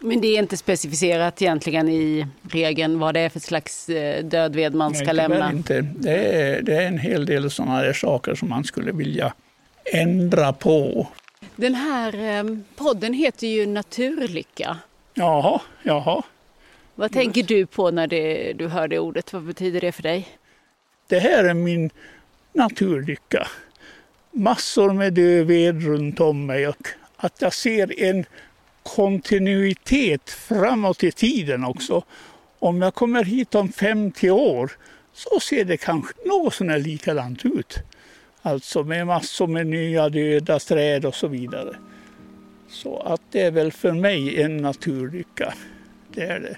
Men 0.00 0.20
det 0.20 0.28
är 0.28 0.38
inte 0.38 0.56
specificerat 0.56 1.42
egentligen 1.42 1.88
i 1.88 2.26
regeln 2.50 2.98
vad 2.98 3.14
det 3.14 3.20
är 3.20 3.28
för 3.28 3.40
slags 3.40 3.88
eh, 3.88 4.24
dödved 4.24 4.74
man 4.74 4.94
ska 4.94 5.04
Nej, 5.04 5.14
lämna? 5.14 5.52
Inte. 5.52 5.80
Det, 5.80 6.42
är, 6.42 6.62
det 6.62 6.74
är 6.74 6.86
en 6.86 6.98
hel 6.98 7.26
del 7.26 7.50
sådana 7.50 7.76
här 7.76 7.92
saker 7.92 8.34
som 8.34 8.48
man 8.48 8.64
skulle 8.64 8.92
vilja 8.92 9.32
ändra 9.92 10.52
på. 10.52 11.06
Den 11.56 11.74
här 11.74 12.38
eh, 12.38 12.56
podden 12.76 13.14
heter 13.14 13.46
ju 13.46 13.66
Naturlycka. 13.66 14.78
Jaha, 15.14 15.60
jaha. 15.82 16.22
Vad 16.94 17.12
tänker 17.12 17.42
du 17.42 17.66
på 17.66 17.90
när 17.90 18.06
det, 18.06 18.52
du 18.52 18.68
hör 18.68 18.88
det 18.88 18.98
ordet? 18.98 19.32
Vad 19.32 19.42
betyder 19.42 19.80
det 19.80 19.92
för 19.92 20.02
dig? 20.02 20.28
Det 21.06 21.18
här 21.18 21.44
är 21.44 21.54
min 21.54 21.90
naturlycka. 22.52 23.48
Massor 24.30 24.92
med 24.92 25.12
död 25.12 25.46
ved 25.46 25.82
runt 25.82 26.20
om 26.20 26.46
mig 26.46 26.68
och 26.68 26.88
att 27.16 27.42
jag 27.42 27.54
ser 27.54 28.00
en 28.02 28.24
kontinuitet 28.82 30.30
framåt 30.30 31.04
i 31.04 31.12
tiden 31.12 31.64
också. 31.64 32.02
Om 32.58 32.82
jag 32.82 32.94
kommer 32.94 33.24
hit 33.24 33.54
om 33.54 33.72
50 33.72 34.30
år 34.30 34.70
så 35.12 35.40
ser 35.40 35.64
det 35.64 35.76
kanske 35.76 36.14
något 36.24 36.54
sånär 36.54 36.78
likadant 36.78 37.44
ut. 37.44 37.78
Alltså 38.48 38.84
med 38.84 39.06
massor 39.06 39.46
med 39.46 39.66
nya 39.66 40.08
döda 40.08 40.58
träd 40.58 41.04
och 41.04 41.14
så 41.14 41.28
vidare. 41.28 41.76
Så 42.68 42.98
att 42.98 43.20
det 43.30 43.40
är 43.40 43.50
väl 43.50 43.72
för 43.72 43.92
mig 43.92 44.42
en 44.42 44.56
naturlycka. 44.56 45.54
Det 46.14 46.22
är 46.22 46.40
det. 46.40 46.56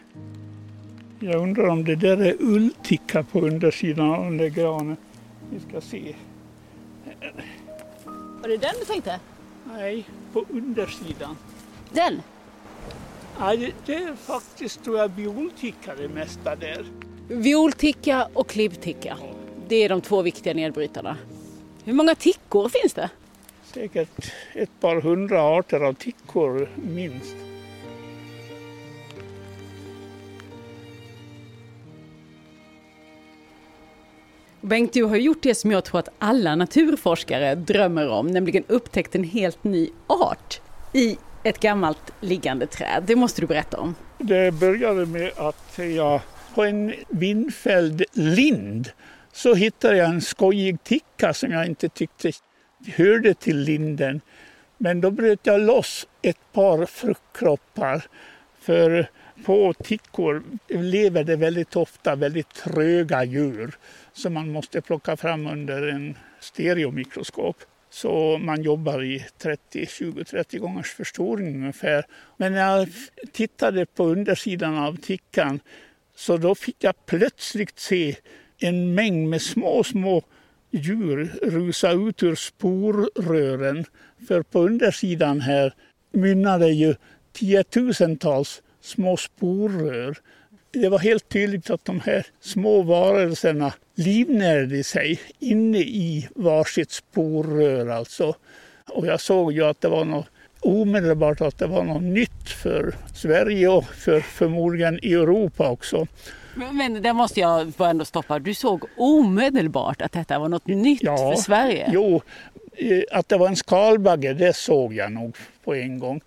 Jag 1.26 1.42
undrar 1.42 1.66
om 1.66 1.85
det 1.85 1.97
där 1.97 2.16
är 2.16 2.37
ullticka 2.40 3.22
på 3.22 3.40
undersidan 3.40 4.11
av 4.11 4.24
den 4.24 4.37
där 4.37 4.48
granen. 4.48 4.96
Vi 5.50 5.61
ska 5.61 5.81
se. 5.81 6.14
Var 8.40 8.48
det 8.48 8.57
den 8.57 8.74
du 8.79 8.85
tänkte? 8.85 9.20
Nej, 9.64 10.05
på 10.33 10.44
undersidan. 10.48 11.37
Den? 11.92 12.22
Nej, 13.40 13.57
det, 13.57 13.72
det 13.87 13.94
är 13.94 14.14
faktiskt 14.14 14.85
tror 14.85 14.98
jag 14.98 15.09
violticka 15.09 15.94
det 15.94 16.09
mesta 16.09 16.57
där. 16.57 16.85
Violticka 17.29 18.29
och 18.33 18.48
klibbticka. 18.48 19.18
Det 19.68 19.76
är 19.76 19.88
de 19.88 20.00
två 20.00 20.22
viktiga 20.22 20.55
nedbrytarna. 20.55 21.16
Hur 21.85 21.93
många 21.93 22.14
tickor 22.14 22.69
finns 22.69 22.95
det? 22.95 23.11
Säkert 23.64 24.33
ett 24.55 24.81
par 24.81 25.01
hundra 25.01 25.43
arter 25.43 25.81
av 25.81 25.93
tickor 25.93 26.69
minst. 26.77 27.37
Bengt, 34.61 34.93
du 34.93 35.05
har 35.05 35.16
gjort 35.16 35.43
det 35.43 35.55
som 35.55 35.71
jag 35.71 35.85
tror 35.85 35.99
att 35.99 36.09
alla 36.19 36.57
naturforskare 36.57 37.55
drömmer 37.55 38.09
om, 38.09 38.27
nämligen 38.27 38.64
upptäckt 38.69 39.14
en 39.14 39.25
helt 39.25 39.64
ny 39.64 39.90
art 40.07 40.61
i 40.93 41.16
ett 41.43 41.61
gammalt 41.61 42.12
liggande 42.21 42.66
träd. 42.66 43.05
Det 43.07 43.16
måste 43.16 43.40
du 43.40 43.47
berätta 43.47 43.79
om. 43.81 43.95
Det 44.19 44.55
började 44.55 45.07
med 45.07 45.33
att 45.37 45.79
jag 45.97 46.21
på 46.55 46.64
en 46.64 46.95
vindfälld 47.09 48.05
lind 48.12 48.90
så 49.33 49.55
hittade 49.55 49.97
jag 49.97 50.09
en 50.09 50.21
skojig 50.21 50.85
ticka 50.85 51.35
som 51.35 51.53
jag 51.53 51.66
inte 51.66 51.88
tyckte 51.88 52.33
hörde 52.97 53.35
till 53.35 53.59
linden. 53.59 54.21
Men 54.79 55.01
då 55.01 55.11
bröt 55.11 55.40
jag 55.43 55.61
loss 55.61 56.07
ett 56.23 56.53
par 56.53 56.87
fruktkroppar. 56.87 58.05
För 58.61 59.11
på 59.45 59.73
tickor 59.73 60.43
lever 60.69 61.25
det 61.25 61.37
väldigt 61.37 61.77
ofta 61.77 62.16
väldigt 62.16 62.55
tröga 62.55 63.25
djur 63.25 63.75
som 64.12 64.35
man 64.35 64.53
måste 64.53 64.81
plocka 64.81 65.16
fram 65.16 65.47
under 65.47 65.88
en 65.88 66.19
stereomikroskop. 66.40 67.57
Så 67.90 68.38
man 68.38 68.62
jobbar 68.62 69.03
i 69.03 69.25
20-30 69.38 70.59
gångers 70.59 70.93
förstoring 70.93 71.55
ungefär. 71.55 72.05
Men 72.37 72.53
när 72.53 72.79
jag 72.79 72.88
tittade 73.33 73.87
på 73.87 74.05
undersidan 74.05 74.79
av 74.79 74.97
tickan 74.97 75.61
så 76.14 76.37
då 76.37 76.55
fick 76.55 76.77
jag 76.79 77.07
plötsligt 77.07 77.79
se 77.79 78.16
en 78.61 78.94
mängd 78.94 79.29
med 79.29 79.42
små, 79.42 79.85
små 79.85 80.23
djur 80.70 81.33
rusa 81.42 81.92
ut 81.92 82.23
ur 82.23 82.35
sporrören. 82.35 83.85
För 84.29 84.42
på 84.42 84.61
undersidan 84.61 85.40
här 85.40 85.75
mynnade 86.12 86.68
ju 86.68 86.94
tiotusentals 87.33 88.62
små 88.81 89.16
sporrör. 89.16 90.18
Det 90.70 90.88
var 90.88 90.99
helt 90.99 91.29
tydligt 91.29 91.70
att 91.70 91.85
de 91.85 92.01
här 92.01 92.27
små 92.40 92.83
varelserna 92.83 93.73
livnärde 93.94 94.85
sig 94.85 95.20
inne 95.38 95.79
i 95.79 96.29
varsitt 96.35 96.90
sporrör 96.90 97.87
alltså. 97.87 98.35
Och 98.88 99.07
jag 99.07 99.20
såg 99.20 99.53
ju 99.53 99.64
att 99.64 99.81
det 99.81 99.88
var 99.88 100.05
något 100.05 100.27
omedelbart 100.61 101.40
att 101.40 101.59
det 101.59 101.66
var 101.66 101.85
något 101.85 102.03
nytt 102.03 102.49
för 102.49 102.94
Sverige 103.14 103.68
och 103.68 103.85
för 103.85 104.20
förmodligen 104.20 104.94
Europa 104.94 105.68
också. 105.68 106.07
Men, 106.61 106.77
men 106.77 107.03
där 107.03 107.12
måste 107.12 107.40
jag 107.40 107.68
bara 107.68 107.90
ändå 107.90 108.05
stoppa. 108.05 108.38
Du 108.38 108.55
såg 108.55 108.85
omedelbart 108.96 110.03
att 110.03 110.12
detta 110.12 110.38
var 110.38 110.49
något 110.49 110.66
nytt 110.66 111.03
Ja, 111.03 111.16
för 111.16 111.42
Sverige. 111.42 111.90
Jo, 111.92 112.23
eh, 112.77 113.03
att 113.11 113.29
det 113.29 113.37
var 113.37 113.49
en 113.49 113.57
skalbagge 113.57 114.33
det 114.33 114.57
såg 114.57 114.94
jag 114.94 115.12
nog 115.12 115.37
på 115.64 115.75
en 115.75 115.99
gång. 115.99 116.20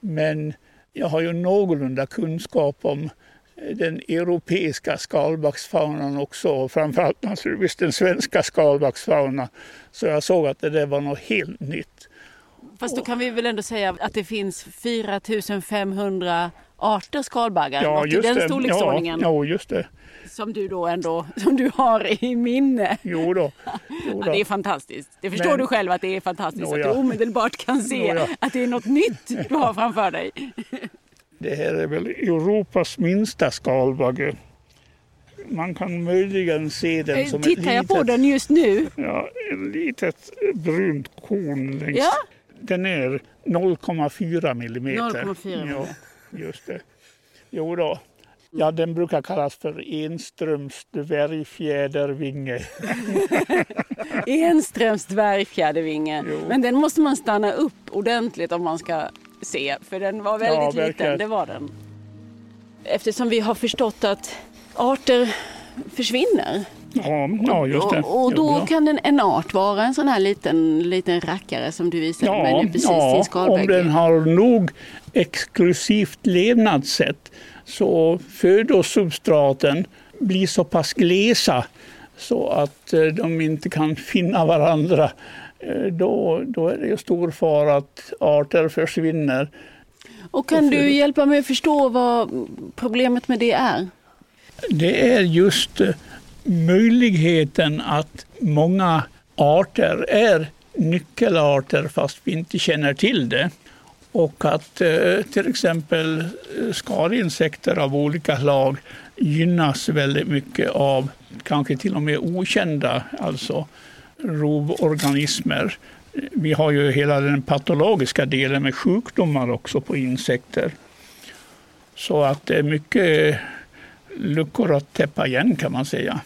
Men 0.00 0.54
jag 0.92 1.06
har 1.06 1.20
ju 1.20 1.32
någorlunda 1.32 2.06
kunskap 2.06 2.78
om 2.82 3.10
eh, 3.56 3.76
den 3.76 3.96
europeiska 3.96 4.98
skalbaggsfaunan 4.98 6.16
också 6.16 6.48
och 6.48 6.72
framförallt 6.72 7.22
naturligtvis 7.22 7.76
den 7.76 7.92
svenska 7.92 8.42
skalbaggsfaunan. 8.42 9.48
Så 9.90 10.06
jag 10.06 10.22
såg 10.22 10.46
att 10.46 10.60
det 10.60 10.70
där 10.70 10.86
var 10.86 11.00
något 11.00 11.18
helt 11.18 11.60
nytt. 11.60 12.08
Fast 12.80 12.96
då 12.96 13.02
kan 13.02 13.18
vi 13.18 13.30
väl 13.30 13.46
ändå 13.46 13.62
säga 13.62 13.96
att 14.00 14.14
det 14.14 14.24
finns 14.24 14.62
4500 14.62 16.50
arter 16.80 17.22
skalbaggar, 17.22 17.82
något 17.82 18.06
i 18.06 18.20
den 18.20 18.40
storleksordningen. 18.40 19.20
Ja, 19.20 19.34
ja, 19.34 19.44
just 19.44 19.68
det. 19.68 19.86
Som 20.28 20.52
du 20.52 20.68
då 20.68 20.86
ändå 20.86 21.26
som 21.36 21.56
du 21.56 21.70
har 21.74 22.24
i 22.24 22.36
minne. 22.36 22.96
Jo 23.02 23.34
då. 23.34 23.52
Jo 23.88 23.96
Ja, 24.06 24.12
då. 24.26 24.32
det 24.32 24.40
är 24.40 24.44
fantastiskt. 24.44 25.10
Det 25.20 25.30
förstår 25.30 25.50
Men- 25.50 25.58
du 25.58 25.66
själv 25.66 25.90
att 25.92 26.00
det 26.00 26.16
är 26.16 26.20
fantastiskt. 26.20 26.72
Att 26.72 26.78
ja. 26.78 26.92
du 26.92 26.98
omedelbart 26.98 27.56
kan 27.56 27.82
se 27.82 28.06
ja. 28.06 28.26
att 28.38 28.52
det 28.52 28.62
är 28.62 28.66
något 28.66 28.84
nytt 28.86 29.48
du 29.48 29.54
har 29.54 29.74
framför 29.74 30.10
dig. 30.10 30.30
Det 31.38 31.54
här 31.54 31.74
är 31.74 31.86
väl 31.86 32.06
Europas 32.06 32.98
minsta 32.98 33.50
skalbagge. 33.50 34.34
Man 35.48 35.74
kan 35.74 36.04
möjligen 36.04 36.70
se 36.70 37.02
den 37.02 37.18
Eh, 37.18 37.26
som 37.26 37.42
Tittar 37.42 37.62
ett 37.62 37.66
jag 37.74 37.82
litet, 37.82 37.96
på 37.96 38.02
den 38.02 38.24
just 38.24 38.50
nu? 38.50 38.86
Ja, 38.96 39.28
ett 39.52 39.74
litet 39.74 40.30
brunt 40.54 41.10
korn 41.28 41.78
längst. 41.78 41.98
Ja. 41.98 42.12
Den 42.60 42.86
är 42.86 43.20
0,4 43.46 44.54
millimeter. 44.54 45.02
0,4 45.24 45.50
Ja, 45.50 45.56
millimeter. 45.64 45.94
Just 46.30 46.66
det. 46.66 46.80
Jo 47.50 47.76
då. 47.76 47.98
Ja, 48.52 48.70
den 48.70 48.94
brukar 48.94 49.22
kallas 49.22 49.54
för 49.54 49.84
Enströms 49.94 50.86
dvärgfjädervinge. 50.90 52.58
Enströms 54.26 55.06
dvärgfjädervinge. 55.06 56.24
Jo. 56.28 56.38
Men 56.48 56.60
den 56.62 56.74
måste 56.76 57.00
man 57.00 57.16
stanna 57.16 57.52
upp 57.52 57.72
ordentligt 57.90 58.52
om 58.52 58.64
man 58.64 58.78
ska 58.78 59.02
se, 59.42 59.76
för 59.82 60.00
den 60.00 60.22
var 60.22 60.38
väldigt 60.38 60.74
Ja, 60.80 60.86
liten, 60.86 61.18
det 61.18 61.26
var 61.26 61.46
den. 61.46 61.70
Eftersom 62.84 63.28
vi 63.28 63.40
har 63.40 63.54
förstått 63.54 64.04
att 64.04 64.36
arter 64.74 65.34
försvinner 65.94 66.64
Ja, 66.92 67.28
ja 67.42 67.66
just 67.66 67.90
det. 67.90 68.00
och, 68.00 68.24
och 68.24 68.34
då 68.34 68.58
ja. 68.60 68.66
kan 68.66 68.88
en, 68.88 68.98
en 69.02 69.20
art 69.20 69.54
vara 69.54 69.84
en 69.84 69.94
sån 69.94 70.08
här 70.08 70.20
liten, 70.20 70.82
liten 70.82 71.20
rackare 71.20 71.72
som 71.72 71.90
du 71.90 72.00
visade 72.00 72.32
mig 72.42 72.52
Ja, 72.52 72.62
nu 72.62 72.68
precis, 72.72 72.90
ja 72.90 73.14
din 73.14 73.24
skalbagge. 73.24 73.60
om 73.60 73.66
den 73.66 73.88
har 73.90 74.20
nog 74.20 74.70
exklusivt 75.12 76.18
levnadssätt 76.22 77.30
så 77.64 78.18
födosubstraten 78.30 79.86
blir 80.18 80.46
så 80.46 80.64
pass 80.64 80.92
glesa 80.92 81.64
så 82.16 82.48
att 82.48 82.92
eh, 82.92 83.02
de 83.02 83.40
inte 83.40 83.68
kan 83.68 83.96
finna 84.12 84.46
varandra. 84.46 85.10
Eh, 85.58 85.92
Då, 85.92 86.42
då 86.46 86.68
är 86.68 86.76
det 86.76 86.86
ju 86.86 86.96
stor 86.96 87.30
fara 87.30 87.76
att 87.76 88.12
arter 88.20 88.68
försvinner. 88.68 89.48
Och 90.30 90.48
kan 90.48 90.70
du 90.70 90.92
hjälpa 90.92 91.26
mig 91.26 91.38
att 91.38 91.46
förstå 91.46 91.88
vad 91.88 92.48
problemet 92.76 93.28
med 93.28 93.38
det 93.38 93.52
är? 93.52 93.88
Det 94.70 95.12
är 95.12 95.20
just 95.20 95.80
eh, 95.80 95.94
möjligheten 96.44 97.80
att 97.80 98.26
många 98.40 99.02
arter 99.36 100.06
är 100.08 100.46
nyckelarter 100.74 101.88
fast 101.88 102.18
vi 102.24 102.32
inte 102.32 102.58
känner 102.58 102.94
till 102.94 103.28
det. 103.28 103.50
Och 104.12 104.44
att 104.44 104.80
eh, 104.80 105.22
till 105.32 105.46
exempel 105.48 106.20
eh, 106.20 106.72
skadeinsekter 106.72 107.78
av 107.78 107.96
olika 107.96 108.36
slag 108.36 108.76
gynnas 109.16 109.88
väldigt 109.88 110.28
mycket 110.28 110.70
av 110.70 111.08
kanske 111.42 111.76
till 111.76 111.96
och 111.96 112.02
med 112.02 112.18
okända, 112.18 113.04
alltså 113.18 113.68
rovorganismer. 114.18 115.78
Vi 116.32 116.52
har 116.52 116.70
ju 116.70 116.90
hela 116.90 117.20
den 117.20 117.42
patologiska 117.42 118.26
delen 118.26 118.62
med 118.62 118.74
sjukdomar 118.74 119.50
också 119.50 119.80
på 119.80 119.96
insekter. 119.96 120.72
Så 121.94 122.22
att 122.22 122.46
det 122.46 122.56
är 122.56 122.62
mycket 122.62 123.34
eh, 123.34 123.40
luckor 124.16 124.76
att 124.76 124.92
täppa 124.92 125.26
igen 125.26 125.56
kan 125.56 125.72
man 125.72 125.84
säga. 125.84 126.20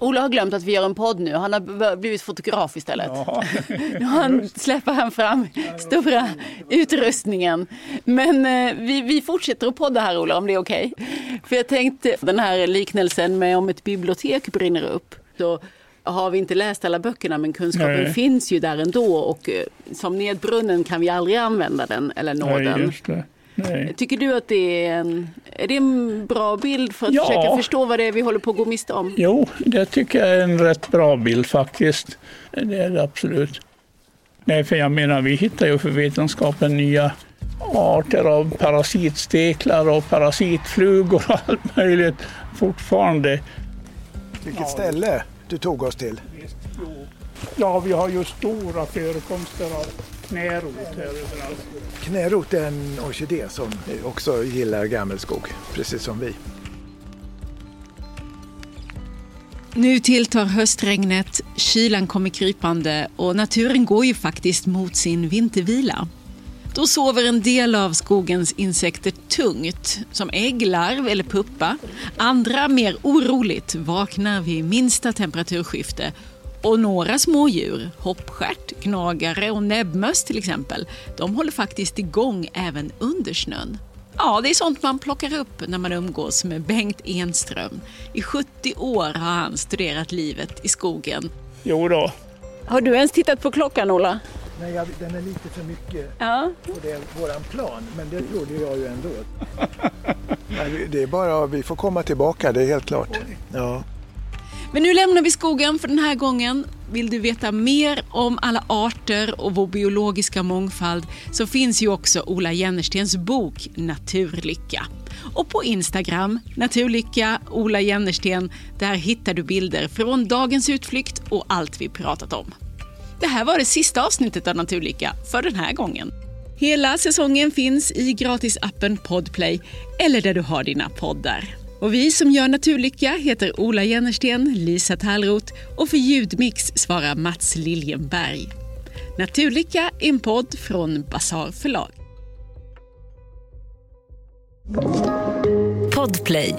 Ola 0.00 0.20
har 0.20 0.28
glömt 0.28 0.54
att 0.54 0.62
vi 0.62 0.72
gör 0.72 0.84
en 0.84 0.94
podd 0.94 1.20
nu. 1.20 1.34
Han 1.34 1.52
har 1.52 1.96
blivit 1.96 2.22
fotograf 2.22 2.76
istället. 2.76 3.06
Ja. 3.08 3.42
Nu 3.98 4.04
har 4.04 4.22
han, 4.22 4.48
släpper 4.48 4.92
han 4.92 5.10
fram 5.10 5.48
stora 5.78 6.28
utrustningen. 6.68 7.66
Men 8.04 8.46
eh, 8.46 8.74
vi, 8.78 9.00
vi 9.02 9.22
fortsätter 9.22 9.66
att 9.66 9.76
podda 9.76 10.00
här 10.00 10.18
Ola, 10.18 10.36
om 10.38 10.46
det 10.46 10.54
är 10.54 10.58
okej. 10.58 10.92
För 11.44 11.56
jag 11.56 11.66
tänkte, 11.66 12.16
den 12.20 12.38
här 12.38 12.66
liknelsen 12.66 13.38
med 13.38 13.58
om 13.58 13.68
ett 13.68 13.84
bibliotek 13.84 14.52
brinner 14.52 14.82
upp. 14.82 15.14
Då 15.36 15.60
har 16.02 16.30
vi 16.30 16.38
inte 16.38 16.54
läst 16.54 16.84
alla 16.84 16.98
böckerna 16.98 17.38
men 17.38 17.52
kunskapen 17.52 18.02
Nej. 18.02 18.12
finns 18.12 18.52
ju 18.52 18.60
där 18.60 18.78
ändå. 18.78 19.16
Och 19.16 19.48
eh, 19.48 19.64
som 19.92 20.18
nedbrunnen 20.18 20.84
kan 20.84 21.00
vi 21.00 21.08
aldrig 21.08 21.36
använda 21.36 21.86
den 21.86 22.12
eller 22.16 22.34
nå 22.34 22.46
Nej, 22.46 22.64
den. 22.64 22.92
Nej. 23.60 23.94
Tycker 23.96 24.16
du 24.16 24.36
att 24.36 24.48
det 24.48 24.86
är 24.86 24.92
en, 24.94 25.28
är 25.52 25.66
det 25.68 25.76
en 25.76 26.26
bra 26.26 26.56
bild 26.56 26.94
för 26.94 27.06
att 27.06 27.14
Ja. 27.14 27.26
försöka 27.26 27.56
förstå 27.56 27.84
vad 27.84 27.98
det 27.98 28.04
är 28.04 28.12
vi 28.12 28.20
håller 28.20 28.38
på 28.38 28.50
att 28.50 28.56
gå 28.56 28.64
miste 28.64 28.92
om? 28.92 29.14
Jo, 29.16 29.46
det 29.58 29.84
tycker 29.86 30.18
jag 30.18 30.28
är 30.28 30.40
en 30.40 30.58
rätt 30.58 30.88
bra 30.88 31.16
bild 31.16 31.46
faktiskt. 31.46 32.18
Det 32.50 32.76
är 32.78 32.90
det 32.90 33.02
absolut. 33.02 33.60
Nej, 34.44 34.64
för 34.64 34.76
jag 34.76 34.90
menar, 34.92 35.20
vi 35.22 35.34
hittar 35.34 35.66
ju 35.66 35.78
för 35.78 35.90
vetenskapen 35.90 36.76
nya 36.76 37.12
arter 37.74 38.24
av 38.24 38.50
parasitsteklar 38.56 39.88
och 39.88 40.08
parasitflugor 40.08 41.24
och 41.28 41.38
allt 41.48 41.76
möjligt 41.76 42.14
fortfarande. 42.56 43.40
Vilket 44.44 44.68
ställe 44.68 45.22
du 45.48 45.58
tog 45.58 45.82
oss 45.82 45.96
till. 45.96 46.20
Ja, 47.56 47.80
vi 47.80 47.92
har 47.92 48.08
ju 48.08 48.24
stora 48.24 48.86
förekomster 48.86 49.64
av 49.64 49.84
knärot 50.28 50.74
här 50.96 51.04
överallt. 51.04 51.66
Knärot 52.00 52.54
är 52.54 52.66
en 52.66 52.98
orkidé 53.06 53.48
som 53.48 53.72
också 54.04 54.44
gillar 54.44 54.86
gammelskog, 54.86 55.48
precis 55.74 56.02
som 56.02 56.20
vi. 56.20 56.34
Nu 59.74 60.00
tilltar 60.00 60.44
höstregnet, 60.44 61.40
kylan 61.56 62.06
kommer 62.06 62.30
krypande 62.30 63.08
och 63.16 63.36
naturen 63.36 63.84
går 63.84 64.04
ju 64.04 64.14
faktiskt 64.14 64.66
mot 64.66 64.96
sin 64.96 65.28
vintervila. 65.28 66.08
Då 66.74 66.86
sover 66.86 67.28
en 67.28 67.42
del 67.42 67.74
av 67.74 67.92
skogens 67.92 68.52
insekter 68.52 69.12
tungt, 69.28 69.98
som 70.12 70.30
ägglarv 70.32 71.08
eller 71.08 71.24
puppa. 71.24 71.78
Andra 72.16 72.68
mer 72.68 72.96
oroligt 73.02 73.74
vaknar 73.74 74.40
vid 74.40 74.64
minsta 74.64 75.12
temperaturskifte. 75.12 76.12
Och 76.62 76.80
några 76.80 77.18
smådjur, 77.18 77.90
hoppstjärt, 77.98 78.80
gnagare 78.80 79.50
och 79.50 79.62
näbbmöss 79.62 80.24
till 80.24 80.38
exempel, 80.38 80.86
de 81.16 81.34
håller 81.36 81.52
faktiskt 81.52 81.98
igång 81.98 82.48
även 82.52 82.92
under 82.98 83.32
snön. 83.34 83.78
Ja, 84.16 84.40
det 84.42 84.50
är 84.50 84.54
sånt 84.54 84.82
man 84.82 84.98
plockar 84.98 85.34
upp 85.38 85.68
när 85.68 85.78
man 85.78 85.92
umgås 85.92 86.44
med 86.44 86.60
Bengt 86.62 87.00
Enström. 87.04 87.80
I 88.12 88.22
70 88.22 88.74
år 88.76 89.04
har 89.04 89.34
han 89.34 89.56
studerat 89.56 90.12
livet 90.12 90.64
i 90.64 90.68
skogen. 90.68 91.30
Jo 91.62 91.88
då, 91.88 92.12
Har 92.66 92.80
du 92.80 92.94
ens 92.96 93.10
tittat 93.12 93.40
på 93.42 93.50
klockan, 93.50 93.90
Ola? 93.90 94.18
Nej, 94.60 94.72
jag, 94.74 94.88
den 94.98 95.14
är 95.14 95.20
lite 95.22 95.48
för 95.48 95.64
mycket 95.64 96.10
Ja. 96.18 96.50
på 96.66 96.72
det, 96.82 97.00
våran 97.20 97.42
plan, 97.50 97.82
men 97.96 98.10
det 98.10 98.22
trodde 98.22 98.54
jag 98.54 98.78
ju 98.78 98.86
ändå. 98.86 99.08
Vi- 100.70 100.86
det 100.90 101.02
är 101.02 101.06
bara, 101.06 101.46
vi 101.46 101.62
får 101.62 101.76
komma 101.76 102.02
tillbaka, 102.02 102.52
det 102.52 102.62
är 102.62 102.66
helt 102.66 102.86
klart. 102.86 103.18
Ja. 103.54 103.82
Men 104.72 104.82
nu 104.82 104.94
lämnar 104.94 105.22
vi 105.22 105.30
skogen 105.30 105.78
för 105.78 105.88
den 105.88 105.98
här 105.98 106.14
gången. 106.14 106.66
Vill 106.92 107.10
du 107.10 107.18
veta 107.18 107.52
mer 107.52 108.02
om 108.10 108.38
alla 108.42 108.64
arter 108.66 109.40
och 109.40 109.54
vår 109.54 109.66
biologiska 109.66 110.42
mångfald 110.42 111.06
så 111.32 111.46
finns 111.46 111.82
ju 111.82 111.88
också 111.88 112.20
Ola 112.20 112.52
Jennerstens 112.52 113.16
bok 113.16 113.68
Naturlycka. 113.74 114.86
Och 115.34 115.48
på 115.48 115.64
Instagram, 115.64 116.40
Naturlycka 116.56 117.40
Ola 117.50 117.80
Jennersten, 117.80 118.52
där 118.78 118.94
hittar 118.94 119.34
du 119.34 119.42
bilder 119.42 119.88
från 119.88 120.28
dagens 120.28 120.68
utflykt 120.68 121.22
och 121.28 121.44
allt 121.48 121.80
vi 121.80 121.88
pratat 121.88 122.32
om. 122.32 122.54
Det 123.20 123.26
här 123.26 123.44
var 123.44 123.58
det 123.58 123.64
sista 123.64 124.06
avsnittet 124.06 124.48
av 124.48 124.56
Naturlycka 124.56 125.12
för 125.30 125.42
den 125.42 125.54
här 125.54 125.72
gången. 125.72 126.12
Hela 126.56 126.98
säsongen 126.98 127.50
finns 127.50 127.92
i 127.92 128.12
gratisappen 128.12 128.96
Podplay 128.96 129.60
eller 129.98 130.20
där 130.20 130.34
du 130.34 130.40
har 130.40 130.64
dina 130.64 130.88
poddar. 130.88 131.57
Och 131.80 131.94
vi 131.94 132.10
som 132.10 132.30
gör 132.30 132.48
Naturlycka 132.48 133.10
heter 133.10 133.60
Ola 133.60 133.84
Jennersten, 133.84 134.54
Lisa 134.54 134.96
Tallroth 134.96 135.52
och 135.76 135.88
för 135.88 135.96
ljudmix 135.96 136.72
svarar 136.74 137.14
Mats 137.14 137.56
Liljenberg. 137.56 138.48
Naturlycka 139.18 139.90
är 140.00 140.08
en 140.08 140.20
podd 140.20 140.58
från 140.58 141.04
Basar 141.10 141.50
förlag. 141.50 141.90
Podplay 145.94 146.54